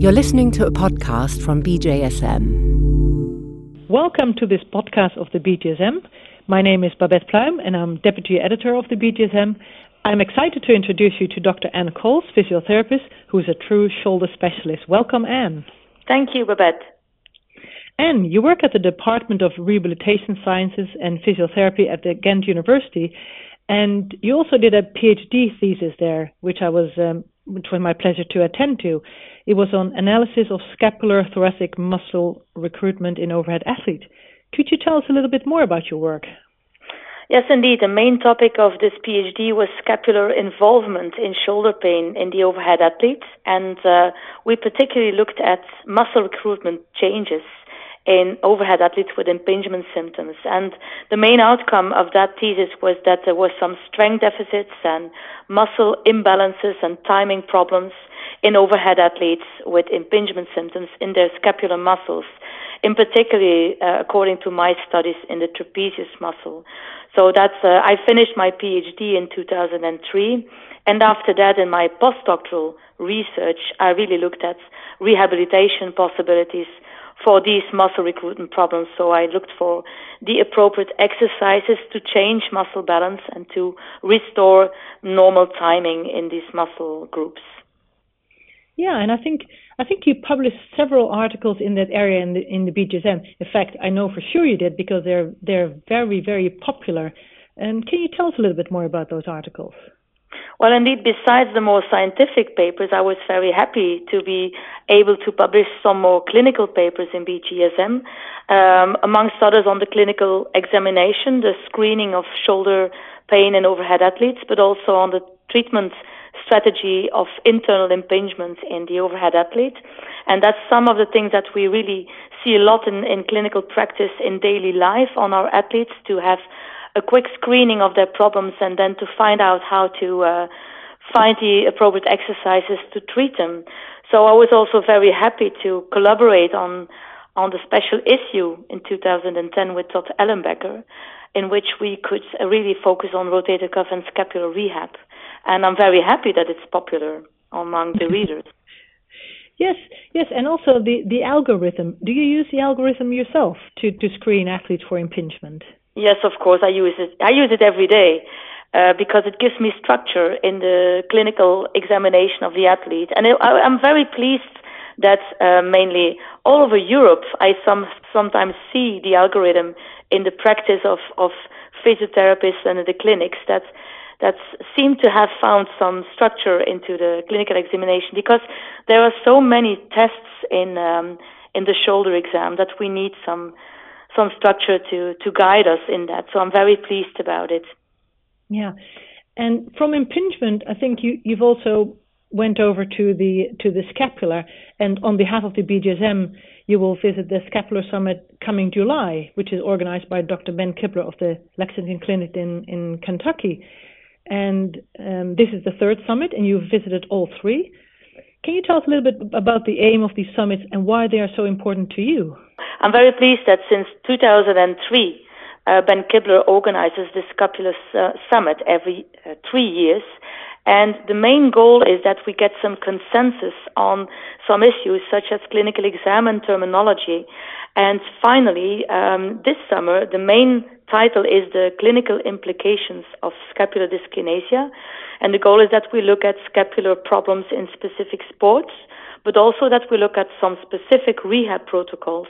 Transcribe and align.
You're 0.00 0.12
listening 0.12 0.50
to 0.52 0.64
a 0.64 0.70
podcast 0.70 1.42
from 1.44 1.62
BJSM. 1.62 2.40
Welcome 3.90 4.32
to 4.38 4.46
this 4.46 4.62
podcast 4.72 5.18
of 5.18 5.26
the 5.34 5.38
BJSM. 5.38 6.08
My 6.46 6.62
name 6.62 6.84
is 6.84 6.92
Babette 6.98 7.28
Pluim 7.28 7.58
and 7.62 7.76
I'm 7.76 7.96
deputy 7.96 8.38
editor 8.42 8.74
of 8.74 8.88
the 8.88 8.94
BJSM. 8.96 9.60
I'm 10.06 10.22
excited 10.22 10.62
to 10.66 10.72
introduce 10.72 11.12
you 11.20 11.28
to 11.28 11.40
Dr. 11.40 11.68
Ann 11.74 11.90
Cools, 11.90 12.24
physiotherapist, 12.34 13.10
who 13.28 13.40
is 13.40 13.44
a 13.50 13.68
true 13.68 13.90
shoulder 14.02 14.26
specialist. 14.32 14.88
Welcome, 14.88 15.26
Ann. 15.26 15.66
Thank 16.08 16.30
you, 16.32 16.46
Babette. 16.46 16.80
Ann, 17.98 18.24
you 18.24 18.40
work 18.40 18.64
at 18.64 18.72
the 18.72 18.78
Department 18.78 19.42
of 19.42 19.52
Rehabilitation 19.58 20.38
Sciences 20.42 20.88
and 21.02 21.18
Physiotherapy 21.18 21.92
at 21.92 22.04
the 22.04 22.14
Ghent 22.14 22.46
University, 22.46 23.14
and 23.70 24.16
you 24.20 24.34
also 24.34 24.58
did 24.58 24.74
a 24.74 24.82
PhD 24.82 25.56
thesis 25.60 25.94
there, 26.00 26.32
which 26.40 26.58
I 26.60 26.70
was, 26.70 26.90
um, 26.98 27.22
which 27.46 27.66
was 27.70 27.80
my 27.80 27.92
pleasure 27.92 28.24
to 28.32 28.42
attend 28.42 28.80
to. 28.80 29.00
It 29.46 29.54
was 29.54 29.68
on 29.72 29.96
analysis 29.96 30.50
of 30.50 30.58
scapular 30.72 31.22
thoracic 31.32 31.78
muscle 31.78 32.42
recruitment 32.56 33.20
in 33.20 33.30
overhead 33.30 33.62
athletes. 33.66 34.02
Could 34.52 34.72
you 34.72 34.76
tell 34.76 34.96
us 34.96 35.04
a 35.08 35.12
little 35.12 35.30
bit 35.30 35.46
more 35.46 35.62
about 35.62 35.86
your 35.88 36.00
work? 36.00 36.24
Yes, 37.28 37.44
indeed. 37.48 37.78
The 37.80 37.86
main 37.86 38.18
topic 38.18 38.58
of 38.58 38.72
this 38.80 38.90
PhD 39.06 39.54
was 39.54 39.68
scapular 39.78 40.32
involvement 40.32 41.14
in 41.16 41.32
shoulder 41.46 41.72
pain 41.72 42.16
in 42.18 42.30
the 42.30 42.42
overhead 42.42 42.80
athletes, 42.82 43.26
and 43.46 43.78
uh, 43.86 44.10
we 44.44 44.56
particularly 44.56 45.16
looked 45.16 45.38
at 45.38 45.62
muscle 45.86 46.22
recruitment 46.22 46.80
changes 47.00 47.46
in 48.06 48.38
overhead 48.42 48.80
athletes 48.80 49.10
with 49.16 49.28
impingement 49.28 49.84
symptoms. 49.94 50.34
And 50.44 50.72
the 51.10 51.16
main 51.16 51.38
outcome 51.38 51.92
of 51.92 52.06
that 52.14 52.34
thesis 52.40 52.70
was 52.82 52.96
that 53.04 53.20
there 53.24 53.34
were 53.34 53.52
some 53.60 53.76
strength 53.92 54.22
deficits 54.22 54.72
and 54.84 55.10
muscle 55.48 55.96
imbalances 56.06 56.74
and 56.82 56.96
timing 57.06 57.42
problems 57.42 57.92
in 58.42 58.56
overhead 58.56 58.98
athletes 58.98 59.44
with 59.66 59.86
impingement 59.92 60.48
symptoms 60.54 60.88
in 61.00 61.12
their 61.12 61.28
scapular 61.36 61.76
muscles, 61.76 62.24
in 62.82 62.94
particular, 62.94 63.74
uh, 63.82 64.00
according 64.00 64.38
to 64.44 64.50
my 64.50 64.74
studies 64.88 65.16
in 65.28 65.40
the 65.40 65.48
trapezius 65.48 66.08
muscle. 66.20 66.64
So 67.16 67.32
that's, 67.34 67.60
uh, 67.62 67.80
I 67.84 67.96
finished 68.06 68.32
my 68.36 68.50
PhD 68.50 69.16
in 69.16 69.28
2003. 69.34 70.48
And 70.86 71.02
after 71.02 71.34
that, 71.34 71.58
in 71.58 71.68
my 71.68 71.88
postdoctoral 72.00 72.74
research, 72.98 73.60
I 73.78 73.90
really 73.90 74.16
looked 74.16 74.42
at 74.42 74.56
rehabilitation 75.00 75.92
possibilities 75.92 76.66
for 77.24 77.40
these 77.40 77.62
muscle 77.72 78.04
recruitment 78.04 78.50
problems. 78.50 78.88
So 78.96 79.10
I 79.10 79.26
looked 79.26 79.52
for 79.58 79.84
the 80.22 80.40
appropriate 80.40 80.90
exercises 80.98 81.78
to 81.92 82.00
change 82.00 82.44
muscle 82.52 82.82
balance 82.82 83.20
and 83.34 83.46
to 83.54 83.74
restore 84.02 84.70
normal 85.02 85.46
timing 85.46 86.10
in 86.10 86.28
these 86.30 86.48
muscle 86.54 87.06
groups. 87.06 87.42
Yeah, 88.76 88.98
and 88.98 89.12
I 89.12 89.18
think 89.18 89.42
I 89.78 89.84
think 89.84 90.04
you 90.06 90.14
published 90.26 90.56
several 90.74 91.10
articles 91.10 91.58
in 91.60 91.74
that 91.74 91.90
area 91.90 92.22
in 92.22 92.32
the 92.32 92.40
in 92.40 92.64
the 92.64 92.72
BJSM. 92.72 93.20
In 93.38 93.46
fact, 93.52 93.76
I 93.82 93.90
know 93.90 94.08
for 94.08 94.22
sure 94.32 94.46
you 94.46 94.56
did 94.56 94.76
because 94.76 95.04
they're 95.04 95.32
they're 95.42 95.74
very 95.88 96.20
very 96.24 96.48
popular. 96.48 97.12
And 97.56 97.86
can 97.86 97.98
you 97.98 98.08
tell 98.16 98.28
us 98.28 98.34
a 98.38 98.40
little 98.40 98.56
bit 98.56 98.70
more 98.70 98.84
about 98.84 99.10
those 99.10 99.24
articles? 99.26 99.74
Well, 100.60 100.74
indeed, 100.74 101.02
besides 101.02 101.48
the 101.54 101.62
more 101.62 101.82
scientific 101.90 102.54
papers, 102.54 102.90
I 102.92 103.00
was 103.00 103.16
very 103.26 103.50
happy 103.50 104.04
to 104.10 104.22
be 104.22 104.54
able 104.90 105.16
to 105.24 105.32
publish 105.32 105.66
some 105.82 106.02
more 106.02 106.22
clinical 106.28 106.66
papers 106.66 107.08
in 107.14 107.24
BJSM, 107.24 108.02
um, 108.50 108.96
amongst 109.02 109.36
others 109.40 109.64
on 109.66 109.78
the 109.78 109.86
clinical 109.86 110.50
examination, 110.54 111.40
the 111.40 111.54
screening 111.64 112.14
of 112.14 112.24
shoulder 112.44 112.90
pain 113.30 113.54
in 113.54 113.64
overhead 113.64 114.02
athletes, 114.02 114.40
but 114.46 114.60
also 114.60 114.92
on 114.92 115.12
the 115.12 115.20
treatment 115.50 115.94
strategy 116.44 117.08
of 117.14 117.26
internal 117.46 117.90
impingement 117.90 118.58
in 118.68 118.84
the 118.84 119.00
overhead 119.00 119.34
athlete. 119.34 119.78
And 120.26 120.42
that's 120.42 120.58
some 120.68 120.88
of 120.88 120.98
the 120.98 121.06
things 121.06 121.32
that 121.32 121.54
we 121.54 121.68
really 121.68 122.06
see 122.44 122.56
a 122.56 122.58
lot 122.58 122.86
in, 122.86 123.04
in 123.04 123.24
clinical 123.24 123.62
practice 123.62 124.12
in 124.22 124.40
daily 124.40 124.72
life 124.72 125.16
on 125.16 125.32
our 125.32 125.48
athletes 125.54 125.92
to 126.08 126.18
have 126.18 126.38
a 126.96 127.02
quick 127.02 127.26
screening 127.34 127.80
of 127.80 127.94
their 127.94 128.06
problems 128.06 128.54
and 128.60 128.78
then 128.78 128.96
to 128.96 129.06
find 129.16 129.40
out 129.40 129.60
how 129.62 129.88
to 130.00 130.22
uh, 130.22 130.46
find 131.14 131.36
the 131.40 131.64
appropriate 131.68 132.06
exercises 132.06 132.78
to 132.92 133.00
treat 133.00 133.36
them. 133.36 133.64
So 134.10 134.26
I 134.26 134.32
was 134.32 134.48
also 134.52 134.84
very 134.84 135.12
happy 135.12 135.50
to 135.62 135.84
collaborate 135.92 136.54
on 136.54 136.88
on 137.36 137.50
the 137.50 137.58
special 137.64 138.00
issue 138.06 138.56
in 138.68 138.80
2010 138.88 139.74
with 139.74 139.86
Todd 139.92 140.12
Ellenbecker, 140.18 140.82
in 141.34 141.48
which 141.48 141.78
we 141.80 141.96
could 142.02 142.22
really 142.40 142.74
focus 142.82 143.10
on 143.14 143.26
rotator 143.26 143.70
cuff 143.70 143.86
and 143.90 144.02
scapular 144.12 144.50
rehab. 144.50 144.90
And 145.46 145.64
I'm 145.64 145.76
very 145.76 146.02
happy 146.02 146.32
that 146.34 146.50
it's 146.50 146.70
popular 146.72 147.22
among 147.52 147.94
the 147.98 148.08
readers. 148.08 148.44
Yes, 149.58 149.76
yes, 150.12 150.26
and 150.34 150.48
also 150.48 150.82
the, 150.82 151.04
the 151.06 151.22
algorithm. 151.22 151.96
Do 152.04 152.12
you 152.12 152.22
use 152.22 152.46
the 152.50 152.60
algorithm 152.60 153.12
yourself 153.12 153.56
to, 153.78 153.92
to 153.92 154.08
screen 154.14 154.48
athletes 154.48 154.84
for 154.88 154.98
impingement? 154.98 155.62
Yes, 155.94 156.16
of 156.24 156.32
course, 156.40 156.60
I 156.62 156.68
use 156.68 156.94
it. 156.98 157.16
I 157.20 157.30
use 157.30 157.50
it 157.50 157.62
every 157.62 157.86
day 157.86 158.22
uh, 158.72 158.92
because 158.96 159.24
it 159.26 159.38
gives 159.40 159.58
me 159.60 159.72
structure 159.82 160.34
in 160.42 160.60
the 160.60 161.02
clinical 161.10 161.66
examination 161.74 162.44
of 162.44 162.54
the 162.54 162.66
athlete, 162.66 163.10
and 163.16 163.26
I, 163.26 163.66
am 163.66 163.80
very 163.80 164.04
pleased 164.04 164.56
that 164.98 165.20
uh, 165.40 165.62
mainly 165.62 166.18
all 166.44 166.62
over 166.62 166.76
Europe, 166.76 167.24
I 167.40 167.54
some 167.66 167.86
sometimes 168.12 168.54
see 168.72 169.00
the 169.02 169.14
algorithm 169.16 169.74
in 170.10 170.22
the 170.22 170.30
practice 170.30 170.80
of 170.84 170.98
of 171.18 171.30
physiotherapists 171.84 172.64
and 172.64 172.78
the 172.86 172.94
clinics 172.94 173.38
that 173.48 173.62
that 174.20 174.36
seem 174.76 174.96
to 175.02 175.10
have 175.10 175.30
found 175.40 175.66
some 175.78 176.04
structure 176.14 176.60
into 176.60 176.96
the 176.96 177.22
clinical 177.28 177.56
examination 177.56 178.10
because 178.14 178.40
there 178.86 179.02
are 179.02 179.12
so 179.24 179.40
many 179.40 179.76
tests 179.92 180.30
in 180.50 180.78
um, 180.78 181.18
in 181.54 181.64
the 181.64 181.74
shoulder 181.74 182.14
exam 182.14 182.56
that 182.56 182.68
we 182.78 182.88
need 182.88 183.12
some 183.24 183.52
some 184.16 184.30
structure 184.36 184.78
to 184.90 185.14
to 185.22 185.32
guide 185.32 185.66
us 185.66 185.80
in 185.88 186.06
that. 186.06 186.26
So 186.32 186.38
I'm 186.38 186.52
very 186.52 186.76
pleased 186.76 187.18
about 187.18 187.50
it. 187.50 187.64
Yeah, 188.48 188.72
and 189.36 189.70
from 189.76 189.94
impingement, 189.94 190.62
I 190.68 190.74
think 190.74 191.00
you 191.02 191.20
you've 191.24 191.42
also 191.42 191.96
went 192.30 192.60
over 192.60 192.84
to 192.84 193.14
the 193.14 193.48
to 193.60 193.70
the 193.70 193.82
scapula, 193.90 194.44
and 194.78 194.98
on 195.02 195.16
behalf 195.16 195.44
of 195.44 195.54
the 195.54 195.62
BJSM, 195.62 196.34
you 196.66 196.78
will 196.78 196.94
visit 196.96 197.28
the 197.28 197.40
Scapular 197.48 197.82
Summit 197.90 198.38
coming 198.44 198.70
July, 198.72 199.32
which 199.34 199.52
is 199.52 199.60
organized 199.60 200.08
by 200.08 200.22
Dr. 200.22 200.52
Ben 200.52 200.72
Kibler 200.72 201.06
of 201.06 201.14
the 201.18 201.38
Lexington 201.58 202.00
Clinic 202.00 202.32
in 202.34 202.64
in 202.68 202.98
Kentucky. 203.02 203.66
And 204.26 204.80
um, 204.98 205.34
this 205.36 205.48
is 205.52 205.64
the 205.64 205.72
third 205.80 205.98
summit, 206.06 206.32
and 206.32 206.46
you've 206.46 206.70
visited 206.70 207.06
all 207.10 207.28
three. 207.40 207.72
Can 208.42 208.54
you 208.54 208.62
tell 208.62 208.78
us 208.78 208.84
a 208.86 208.90
little 208.90 209.04
bit 209.04 209.20
about 209.34 209.66
the 209.66 209.80
aim 209.80 210.02
of 210.02 210.12
these 210.16 210.26
summits 210.34 210.62
and 210.72 210.86
why 210.86 211.06
they 211.08 211.18
are 211.18 211.28
so 211.36 211.44
important 211.44 211.90
to 211.90 212.00
you? 212.00 212.36
I'm 212.80 212.92
very 212.92 213.12
pleased 213.12 213.42
that 213.46 213.58
since 213.68 213.86
2003, 214.06 215.20
uh, 215.66 215.82
Ben 215.82 216.04
Kibler 216.10 216.46
organizes 216.48 217.08
this 217.14 217.24
Scapular 217.34 217.74
uh, 217.94 218.12
Summit 218.32 218.56
every 218.66 219.04
uh, 219.26 219.34
three 219.50 219.68
years. 219.68 220.02
And 220.66 220.94
the 221.08 221.14
main 221.14 221.50
goal 221.50 221.82
is 221.82 222.02
that 222.04 222.18
we 222.26 222.32
get 222.32 222.52
some 222.62 222.76
consensus 222.76 223.54
on 223.76 224.06
some 224.46 224.62
issues 224.62 225.00
such 225.10 225.32
as 225.32 225.40
clinical 225.50 225.84
exam 225.84 226.26
and 226.26 226.42
terminology. 226.46 227.24
And 227.76 228.00
finally, 228.22 228.84
um, 228.88 229.40
this 229.44 229.56
summer, 229.68 230.04
the 230.04 230.18
main 230.18 230.64
title 230.90 231.24
is 231.24 231.50
the 231.52 231.70
clinical 231.78 232.18
implications 232.20 233.04
of 233.22 233.32
scapular 233.48 233.88
dyskinesia. 233.88 234.70
And 235.20 235.32
the 235.32 235.38
goal 235.38 235.60
is 235.60 235.68
that 235.70 235.86
we 235.92 236.02
look 236.02 236.24
at 236.24 236.36
scapular 236.50 236.94
problems 236.94 237.46
in 237.50 237.68
specific 237.72 238.20
sports, 238.28 238.72
but 239.24 239.36
also 239.36 239.68
that 239.68 239.82
we 239.90 239.98
look 239.98 240.16
at 240.16 240.26
some 240.40 240.56
specific 240.62 241.24
rehab 241.24 241.66
protocols. 241.66 242.28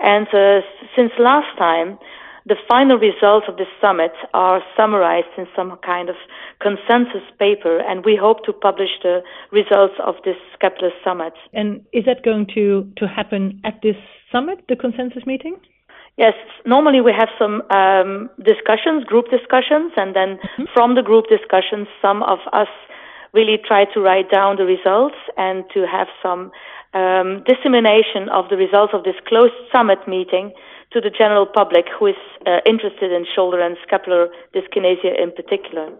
And 0.00 0.26
uh, 0.34 0.60
since 0.94 1.12
last 1.18 1.56
time, 1.58 1.98
the 2.46 2.56
final 2.68 2.98
results 2.98 3.46
of 3.48 3.56
this 3.56 3.68
summit 3.80 4.12
are 4.34 4.62
summarized 4.76 5.32
in 5.38 5.46
some 5.56 5.78
kind 5.84 6.10
of 6.10 6.16
consensus 6.60 7.24
paper, 7.38 7.80
and 7.80 8.04
we 8.04 8.16
hope 8.20 8.44
to 8.44 8.52
publish 8.52 8.90
the 9.02 9.22
results 9.50 9.94
of 10.04 10.16
this 10.24 10.36
scapular 10.52 10.92
summit. 11.02 11.32
And 11.54 11.80
is 11.92 12.04
that 12.04 12.22
going 12.22 12.46
to, 12.54 12.90
to 12.98 13.08
happen 13.08 13.60
at 13.64 13.80
this 13.82 13.96
summit, 14.30 14.64
the 14.68 14.76
consensus 14.76 15.24
meeting? 15.26 15.56
Yes, 16.16 16.34
normally 16.64 17.00
we 17.00 17.12
have 17.12 17.28
some 17.38 17.62
um, 17.70 18.30
discussions, 18.44 19.04
group 19.04 19.30
discussions, 19.30 19.92
and 19.96 20.14
then 20.14 20.36
mm-hmm. 20.36 20.64
from 20.72 20.94
the 20.94 21.02
group 21.02 21.26
discussions, 21.28 21.88
some 22.00 22.22
of 22.22 22.38
us 22.52 22.68
really 23.32 23.58
try 23.66 23.84
to 23.92 24.00
write 24.00 24.30
down 24.30 24.56
the 24.56 24.64
results 24.64 25.16
and 25.36 25.64
to 25.74 25.86
have 25.90 26.06
some 26.22 26.52
um, 26.92 27.42
dissemination 27.48 28.28
of 28.30 28.48
the 28.48 28.56
results 28.56 28.92
of 28.94 29.02
this 29.02 29.16
closed 29.26 29.54
summit 29.72 29.98
meeting 30.06 30.52
to 30.94 31.00
the 31.00 31.10
general 31.10 31.44
public 31.44 31.86
who 31.98 32.06
is 32.06 32.16
uh, 32.46 32.58
interested 32.64 33.12
in 33.12 33.26
shoulder 33.34 33.60
and 33.60 33.76
scapular 33.86 34.28
dyskinesia 34.54 35.20
in 35.20 35.30
particular. 35.32 35.90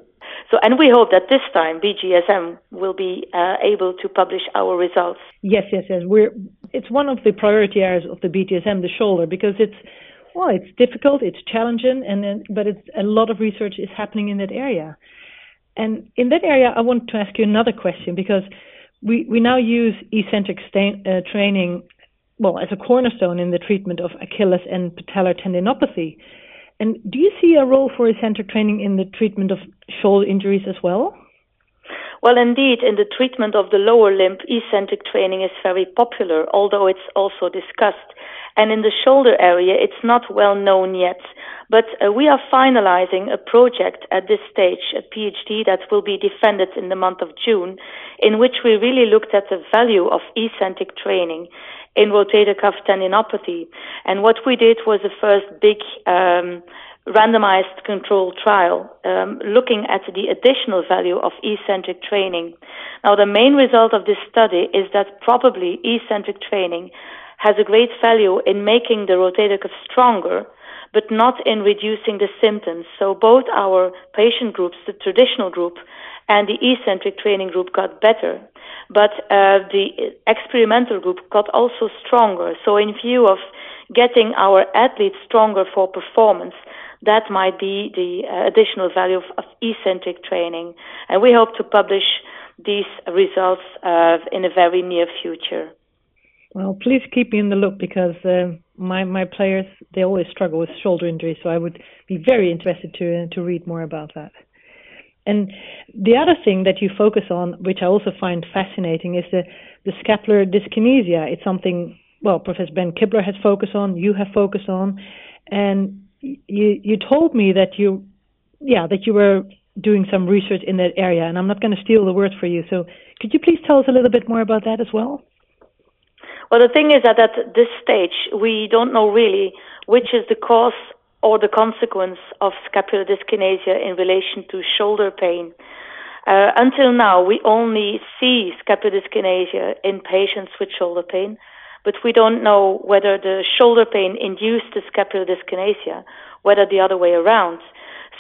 So, 0.51 0.59
and 0.63 0.79
we 0.79 0.89
hope 0.89 1.11
that 1.11 1.29
this 1.29 1.43
time 1.53 1.81
BJSM 1.81 2.59
will 2.71 2.95
be 2.95 3.27
uh, 3.35 3.57
able 3.63 3.93
to 3.95 4.09
publish 4.09 4.43
our 4.55 4.77
results. 4.77 5.21
Yes, 5.43 5.65
yes, 5.71 5.85
yes. 5.91 6.03
We're, 6.05 6.33
it's 6.73 6.91
one 6.91 7.09
of 7.09 7.19
the 7.25 7.33
priority 7.33 7.81
areas 7.81 8.05
of 8.11 8.21
the 8.23 8.29
BJSM, 8.29 8.81
the 8.81 8.89
shoulder, 8.89 9.27
because 9.27 9.55
it's 9.59 9.77
well, 10.35 10.49
it's 10.49 10.67
difficult, 10.77 11.23
it's 11.23 11.39
challenging, 11.47 12.05
and 12.07 12.25
then, 12.25 12.43
but 12.51 12.67
it's 12.67 12.89
a 12.99 13.05
lot 13.05 13.31
of 13.31 13.39
research 13.39 13.75
is 13.79 13.89
happening 13.97 14.31
in 14.31 14.39
that 14.39 14.51
area. 14.51 14.97
And 15.77 16.11
in 16.17 16.29
that 16.31 16.43
area, 16.43 16.73
I 16.77 16.81
want 16.81 17.09
to 17.09 17.17
ask 17.17 17.39
you 17.39 17.45
another 17.45 17.73
question 17.73 18.17
because 18.17 18.43
we, 19.01 19.27
we 19.29 19.39
now 19.39 19.59
use 19.59 19.95
eccentric 20.11 20.59
uh, 20.75 21.21
training, 21.31 21.83
well, 22.39 22.59
as 22.59 22.69
a 22.73 22.77
cornerstone 22.77 23.39
in 23.39 23.51
the 23.51 23.59
treatment 23.59 24.01
of 24.01 24.11
Achilles 24.21 24.67
and 24.71 24.91
patellar 24.93 25.35
tendinopathy. 25.39 26.17
And 26.81 26.99
do 27.09 27.19
you 27.19 27.31
see 27.41 27.55
a 27.55 27.65
role 27.65 27.91
for 27.97 28.09
eccentric 28.09 28.49
training 28.49 28.81
in 28.81 28.97
the 28.97 29.05
treatment 29.05 29.53
of 29.53 29.59
shoulder 30.03 30.27
injuries 30.27 30.67
as 30.69 30.75
well? 30.83 31.17
Well, 32.23 32.39
indeed, 32.39 32.79
in 32.83 32.97
the 32.97 33.05
treatment 33.05 33.55
of 33.55 33.71
the 33.71 33.77
lower 33.77 34.11
limb, 34.11 34.39
eccentric 34.49 35.05
training 35.05 35.43
is 35.43 35.51
very 35.63 35.85
popular, 35.85 36.47
although 36.55 36.87
it's 36.87 37.07
also 37.15 37.51
discussed. 37.53 38.17
And 38.57 38.73
in 38.73 38.81
the 38.83 38.93
shoulder 39.05 39.37
area, 39.39 39.75
it's 39.77 40.03
not 40.03 40.35
well 40.35 40.55
known 40.55 40.95
yet. 40.95 41.21
But 41.69 41.85
uh, 42.01 42.13
we 42.13 42.27
are 42.29 42.41
finalizing 42.53 43.33
a 43.33 43.37
project 43.37 44.07
at 44.11 44.27
this 44.27 44.41
stage, 44.51 44.95
a 44.97 45.03
PhD 45.03 45.67
that 45.67 45.91
will 45.91 46.03
be 46.03 46.17
defended 46.17 46.69
in 46.77 46.89
the 46.89 46.97
month 46.97 47.21
of 47.21 47.37
June, 47.45 47.77
in 48.21 48.39
which 48.39 48.65
we 48.65 48.73
really 48.77 49.05
looked 49.05 49.35
at 49.35 49.51
the 49.51 49.63
value 49.71 50.09
of 50.09 50.21
eccentric 50.35 50.97
training 50.97 51.49
in 51.97 52.11
rotator 52.11 52.59
cuff 52.61 52.75
tendinopathy. 52.89 53.67
And 54.05 54.23
what 54.23 54.37
we 54.47 54.57
did 54.57 54.79
was 54.87 55.01
the 55.03 55.11
first 55.21 55.47
big 55.61 55.79
um, 56.07 56.63
randomized 57.07 57.85
controlled 57.85 58.39
trial 58.43 58.91
um, 59.05 59.39
looking 59.45 59.85
at 59.89 60.01
the 60.15 60.29
additional 60.29 60.83
value 60.89 61.19
of 61.19 61.33
eccentric 61.43 62.03
training. 62.03 62.55
Now, 63.05 63.15
the 63.15 63.27
main 63.27 63.55
result 63.55 63.93
of 63.93 64.07
this 64.07 64.17
study 64.31 64.69
is 64.73 64.91
that 64.93 65.21
probably 65.21 65.81
eccentric 65.85 66.41
training 66.41 66.91
has 67.39 67.57
a 67.59 67.65
great 67.65 67.91
value 68.01 68.41
in 68.47 68.65
making 68.65 69.07
the 69.07 69.15
rotator 69.15 69.61
cuff 69.61 69.71
stronger, 69.85 70.47
but 70.95 71.05
not 71.11 71.47
in 71.47 71.61
reducing 71.61 72.19
the 72.19 72.29
symptoms. 72.41 72.87
So 72.99 73.15
both 73.15 73.45
our 73.53 73.93
patient 74.15 74.55
groups, 74.55 74.77
the 74.87 74.95
traditional 74.95 75.51
group 75.51 75.77
and 76.29 76.49
the 76.49 76.59
eccentric 76.61 77.19
training 77.19 77.49
group 77.49 77.73
got 77.73 78.01
better. 78.01 78.41
But 78.89 79.13
uh, 79.31 79.65
the 79.73 80.15
experimental 80.27 81.01
group 81.01 81.19
got 81.31 81.49
also 81.51 81.89
stronger. 82.05 82.55
So 82.65 82.77
in 82.77 82.95
view 83.03 83.27
of 83.27 83.39
getting 83.95 84.33
our 84.37 84.65
athletes 84.77 85.17
stronger 85.27 85.65
for 85.75 85.89
performance, 85.89 86.55
that 87.03 87.31
might 87.31 87.59
be 87.59 87.93
the 87.95 88.23
uh, 88.27 88.47
additional 88.47 88.91
value 88.93 89.19
of, 89.19 89.25
of, 89.37 89.45
eccentric 89.61 90.25
training. 90.25 90.75
And 91.09 91.21
we 91.21 91.33
hope 91.33 91.57
to 91.57 91.65
publish 91.65 92.05
these 92.65 92.89
results 93.07 93.63
uh, 93.83 94.19
in 94.33 94.45
a 94.45 94.49
very 94.55 94.83
near 94.83 95.07
future. 95.23 95.71
Well, 96.55 96.79
please 96.81 97.03
keep 97.13 97.33
me 97.33 97.41
in 97.41 97.49
the 97.49 97.57
loop 97.57 97.79
because 97.79 98.15
uh, 98.25 98.57
my 98.77 99.03
my 99.05 99.25
players 99.25 99.67
they 99.93 100.05
always 100.05 100.27
struggle 100.31 100.61
with 100.61 100.69
shoulder 100.83 101.07
injuries, 101.07 101.37
so 101.43 101.49
I 101.49 101.59
would 101.59 101.83
be 102.07 102.17
very 102.17 102.53
interested 102.53 102.95
to 102.95 103.27
to 103.29 103.43
read 103.43 103.67
more 103.67 103.83
about 103.83 104.13
that. 104.15 104.31
And 105.27 105.53
the 105.95 106.17
other 106.17 106.35
thing 106.45 106.65
that 106.65 106.83
you 106.83 106.91
focus 106.97 107.25
on, 107.31 107.55
which 107.63 107.79
I 107.83 107.87
also 107.87 108.13
find 108.21 108.45
fascinating, 108.53 109.15
is 109.15 109.25
the 109.31 109.43
the 109.85 109.93
scapular 110.01 110.45
dyskinesia. 110.45 111.33
It's 111.33 111.45
something 111.45 111.99
well, 112.23 112.39
Professor 112.39 112.73
Ben 112.75 112.93
Kibler 112.93 113.23
has 113.25 113.35
focused 113.43 113.75
on, 113.75 113.97
you 113.97 114.15
have 114.15 114.29
focused 114.35 114.69
on, 114.69 115.01
and 115.51 116.07
you 116.21 116.81
you 116.83 116.97
told 116.97 117.35
me 117.35 117.53
that 117.53 117.79
you 117.79 118.05
yeah 118.61 118.87
that 118.87 119.07
you 119.07 119.15
were 119.15 119.43
doing 119.81 120.07
some 120.11 120.27
research 120.27 120.63
in 120.67 120.77
that 120.77 120.93
area, 120.97 121.25
and 121.25 121.39
I'm 121.39 121.47
not 121.47 121.61
going 121.61 121.75
to 121.75 121.83
steal 121.83 122.05
the 122.05 122.13
word 122.13 122.33
for 122.39 122.47
you. 122.47 122.65
So 122.71 122.85
could 123.21 123.33
you 123.33 123.41
please 123.41 123.59
tell 123.67 123.79
us 123.79 123.87
a 123.89 123.93
little 123.93 124.11
bit 124.11 124.29
more 124.29 124.41
about 124.41 124.65
that 124.65 124.81
as 124.81 124.87
well? 124.93 125.23
Well, 126.51 126.61
the 126.61 126.73
thing 126.73 126.91
is 126.93 127.03
that 127.05 127.19
at 127.19 127.55
this 127.55 127.69
stage, 127.83 128.15
we 128.33 128.69
don't 128.71 128.93
know 128.93 129.09
really 129.09 129.53
which 129.87 130.15
is 130.15 130.25
the 130.29 130.35
cause 130.35 130.73
or 131.25 131.39
the 131.39 131.49
consequence 131.49 132.19
of 132.43 132.53
scapular 132.69 133.03
dyskinesia 133.03 133.75
in 133.81 133.97
relation 133.97 134.45
to 134.51 134.63
shoulder 134.77 135.11
pain. 135.11 135.55
Uh, 136.27 136.51
until 136.57 136.93
now, 136.93 137.25
we 137.25 137.41
only 137.45 137.99
see 138.21 138.53
scapular 138.61 138.93
dyskinesia 139.01 139.75
in 139.83 140.01
patients 140.01 140.53
with 140.61 140.69
shoulder 140.79 141.03
pain, 141.03 141.39
but 141.83 141.95
we 142.05 142.13
don't 142.13 142.43
know 142.43 142.81
whether 142.85 143.17
the 143.17 143.43
shoulder 143.59 143.87
pain 143.87 144.17
induced 144.21 144.69
the 144.75 144.83
scapular 144.87 145.25
dyskinesia, 145.25 146.05
whether 146.43 146.67
the 146.67 146.81
other 146.81 146.99
way 146.99 147.13
around. 147.13 147.59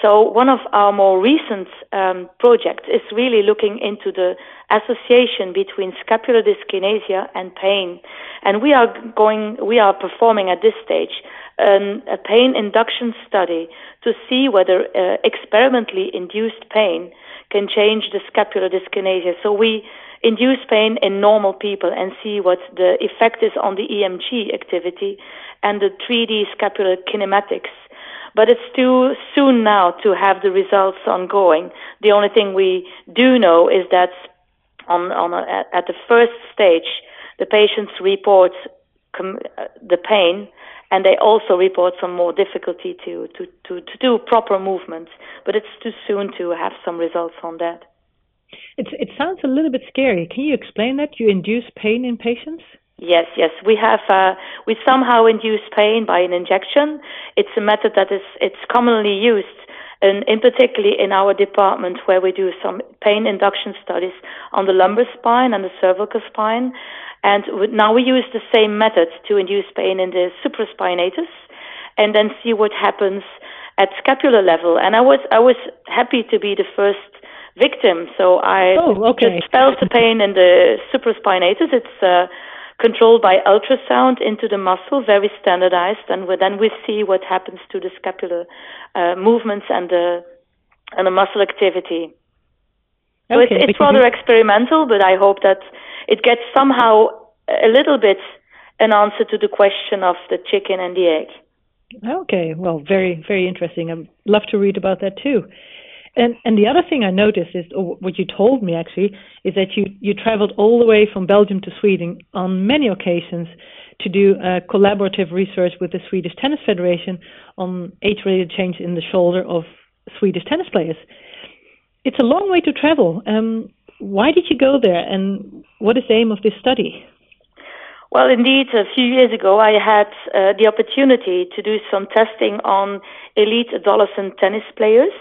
So 0.01 0.23
one 0.23 0.49
of 0.49 0.61
our 0.73 0.93
more 0.93 1.21
recent 1.21 1.69
um, 1.93 2.29
projects 2.39 2.85
is 2.89 3.03
really 3.13 3.43
looking 3.43 3.79
into 3.79 4.13
the 4.13 4.35
association 4.71 5.53
between 5.53 5.93
scapular 6.01 6.43
dyskinesia 6.43 7.29
and 7.35 7.55
pain, 7.55 8.01
and 8.43 8.63
we 8.63 8.73
are 8.73 8.89
going, 9.15 9.59
we 9.65 9.79
are 9.79 9.95
performing 9.95 10.49
at 10.51 10.63
this 10.63 10.75
stage 10.85 11.23
um, 11.59 12.03
a 12.11 12.17
pain 12.17 12.57
induction 12.57 13.15
study 13.27 13.69
to 14.03 14.13
see 14.29 14.49
whether 14.49 14.87
uh, 14.97 15.17
experimentally 15.25 16.11
induced 16.15 16.69
pain 16.71 17.13
can 17.51 17.69
change 17.69 18.11
the 18.13 18.21
scapular 18.27 18.69
dyskinesia. 18.69 19.35
So 19.43 19.53
we 19.53 19.85
induce 20.23 20.59
pain 20.69 20.97
in 21.03 21.21
normal 21.21 21.53
people 21.53 21.93
and 21.95 22.13
see 22.23 22.41
what 22.41 22.59
the 22.75 22.97
effect 23.01 23.43
is 23.43 23.53
on 23.63 23.77
the 23.77 23.87
EMG 23.87 24.53
activity 24.53 25.19
and 25.63 25.81
the 25.81 25.91
3D 26.09 26.45
scapular 26.53 26.97
kinematics. 26.97 27.71
But 28.35 28.49
it's 28.49 28.69
too 28.75 29.15
soon 29.35 29.63
now 29.63 29.93
to 30.03 30.15
have 30.15 30.43
the 30.43 30.51
results 30.51 30.99
ongoing. 31.07 31.71
The 32.01 32.11
only 32.11 32.31
thing 32.31 32.53
we 32.55 32.89
do 33.15 33.39
know 33.39 33.69
is 33.69 33.87
that 33.93 34.11
on, 34.89 35.13
on 35.13 35.33
a, 35.33 35.65
at 35.73 35.87
the 35.87 35.95
first 36.09 36.33
stage, 36.53 36.89
the 37.39 37.47
patients 37.47 37.93
report 38.01 38.53
com- 39.17 39.39
uh, 39.57 39.67
the 39.81 39.97
pain 39.97 40.49
and 40.91 41.05
they 41.05 41.17
also 41.21 41.55
report 41.55 41.95
some 42.01 42.15
more 42.15 42.33
difficulty 42.33 42.97
to, 43.05 43.29
to, 43.37 43.47
to, 43.67 43.81
to 43.81 43.99
do 44.01 44.19
proper 44.27 44.59
movements. 44.59 45.11
But 45.45 45.57
it's 45.57 45.67
too 45.83 45.93
soon 46.07 46.31
to 46.39 46.51
have 46.51 46.73
some 46.85 46.99
results 46.99 47.35
on 47.43 47.59
that. 47.59 47.83
It's, 48.77 48.91
it 48.93 49.09
sounds 49.19 49.41
a 49.45 49.49
little 49.49 49.71
bit 49.71 49.83
scary. 49.89 50.29
Can 50.33 50.45
you 50.45 50.55
explain 50.55 50.97
that? 50.99 51.19
You 51.19 51.29
induce 51.29 51.65
pain 51.77 52.05
in 52.05 52.17
patients? 52.17 52.63
Yes, 52.99 53.27
yes. 53.37 53.51
We 53.67 53.77
have 53.81 54.01
uh, 54.09 54.35
we 54.67 54.77
somehow 54.87 55.27
induce 55.27 55.61
pain 55.75 56.07
by 56.07 56.21
an 56.21 56.33
injection. 56.33 57.01
It's 57.37 57.51
a 57.57 57.61
method 57.61 57.93
that 57.97 58.13
is 58.13 58.23
it's 58.41 58.63
commonly 58.71 59.19
used, 59.19 59.59
and 60.05 60.23
in 60.29 60.39
particularly 60.39 60.95
in 61.01 61.13
our 61.13 61.33
department 61.33 61.97
where 62.05 62.21
we 62.21 62.31
do 62.31 62.53
some 62.63 62.83
pain 63.01 63.27
induction 63.27 63.73
studies 63.83 64.13
on 64.53 64.67
the 64.67 64.73
lumbar 64.73 65.07
spine 65.17 65.55
and 65.55 65.65
the 65.65 65.73
cervical 65.81 66.21
spine. 66.29 66.73
And 67.23 67.45
now 67.73 67.91
we 67.95 68.03
use 68.03 68.27
the 68.37 68.45
same 68.55 68.77
method 68.77 69.09
to 69.29 69.39
induce 69.39 69.65
pain 69.75 69.99
in 69.99 70.11
the 70.11 70.29
supraspinatus, 70.45 71.33
and 71.97 72.15
then 72.15 72.29
see 72.43 72.53
what 72.53 72.71
happens 72.71 73.23
at 73.79 73.89
scapular 73.99 74.43
level. 74.43 74.79
And 74.79 74.95
I 74.95 75.01
was 75.01 75.21
I 75.33 75.39
was 75.39 75.57
happy 75.87 76.23
to 76.31 76.39
be 76.39 76.55
the 76.55 76.69
first 76.77 77.11
victim. 77.57 78.09
So 78.19 78.45
I 78.45 78.77
oh, 78.77 78.93
okay. 79.17 79.41
just 79.41 79.51
felt 79.51 79.81
the 79.81 79.89
pain 79.89 80.21
in 80.21 80.35
the 80.35 80.77
supraspinatus. 80.93 81.73
It's 81.73 81.97
uh, 82.03 82.27
controlled 82.81 83.23
by 83.23 83.37
ultrasound 83.47 84.21
into 84.21 84.49
the 84.49 84.59
muscle, 84.59 85.03
very 85.05 85.31
standardized, 85.41 86.07
and 86.09 86.29
then 86.41 86.59
we 86.59 86.71
see 86.87 87.03
what 87.03 87.23
happens 87.23 87.61
to 87.71 87.81
the 87.81 87.91
scapular 87.97 88.47
uh, 88.95 89.15
movements 89.17 89.67
and 89.69 89.91
the 89.91 90.25
and 90.97 91.07
the 91.07 91.11
muscle 91.11 91.41
activity. 91.41 92.13
So 93.31 93.41
okay, 93.41 93.55
it's, 93.57 93.71
it's 93.71 93.81
rather 93.81 94.01
you... 94.01 94.07
experimental, 94.07 94.87
but 94.87 95.03
I 95.03 95.17
hope 95.17 95.43
that 95.43 95.61
it 96.09 96.23
gets 96.23 96.43
somehow 96.55 97.09
a 97.49 97.69
little 97.69 97.99
bit 97.99 98.19
an 98.81 98.93
answer 98.93 99.25
to 99.25 99.39
the 99.39 99.49
question 99.49 100.03
of 100.03 100.17
the 100.31 100.39
chicken 100.51 100.81
and 100.81 100.97
the 100.97 101.07
egg. 101.07 101.29
Okay, 102.07 102.55
well, 102.55 102.81
very, 102.81 103.25
very 103.27 103.47
interesting. 103.47 103.91
I'd 103.91 104.09
love 104.27 104.43
to 104.51 104.59
read 104.59 104.77
about 104.77 105.01
that 105.01 105.17
too. 105.23 105.47
And 106.17 106.37
and 106.45 106.57
the 106.57 106.67
other 106.69 106.83
thing 106.89 107.03
I 107.03 107.11
noticed 107.11 107.55
is, 107.55 107.65
or 107.75 107.97
what 107.97 108.19
you 108.19 108.25
told 108.25 108.63
me 108.63 108.75
actually, 108.75 109.17
is 109.43 109.55
that 109.55 109.77
you 109.77 109.85
you 110.01 110.15
traveled 110.15 110.53
all 110.57 110.79
the 110.79 110.87
way 110.87 111.09
from 111.13 111.27
Belgium 111.27 111.61
to 111.63 111.71
Sweden 111.81 112.19
on 112.35 112.67
many 112.67 112.89
occasions 112.89 113.49
to 114.01 114.09
do 114.09 114.37
uh, 114.37 114.61
collaborative 114.69 115.33
research 115.33 115.73
with 115.81 115.93
the 115.93 116.01
Swedish 116.09 116.35
Tennis 116.37 116.61
Federation 116.67 117.19
on 117.59 117.93
age-related 118.03 118.51
change 118.51 118.77
in 118.81 118.95
the 118.95 119.03
shoulder 119.13 119.43
of 119.47 119.65
Swedish 120.19 120.45
tennis 120.45 120.69
players. 120.71 120.97
It's 122.05 122.19
a 122.19 122.25
long 122.25 122.51
way 122.51 122.61
to 122.61 122.73
travel. 122.73 123.23
Um, 123.27 123.69
why 123.99 124.33
did 124.33 124.47
you 124.51 124.59
go 124.59 124.79
there, 124.83 125.05
and 125.09 125.65
what 125.79 125.97
is 125.97 126.05
the 126.09 126.15
aim 126.15 126.33
of 126.33 126.43
this 126.43 126.53
study? 126.61 127.07
Well, 128.11 128.29
indeed, 128.29 128.69
a 128.75 128.85
few 128.95 129.05
years 129.05 129.33
ago, 129.33 129.59
I 129.59 129.73
had 129.73 130.09
uh, 130.35 130.53
the 130.59 130.67
opportunity 130.69 131.49
to 131.55 131.63
do 131.63 131.79
some 131.91 132.07
testing 132.15 132.61
on 132.65 133.01
elite 133.37 133.73
adolescent 133.75 134.39
tennis 134.39 134.63
players 134.77 135.13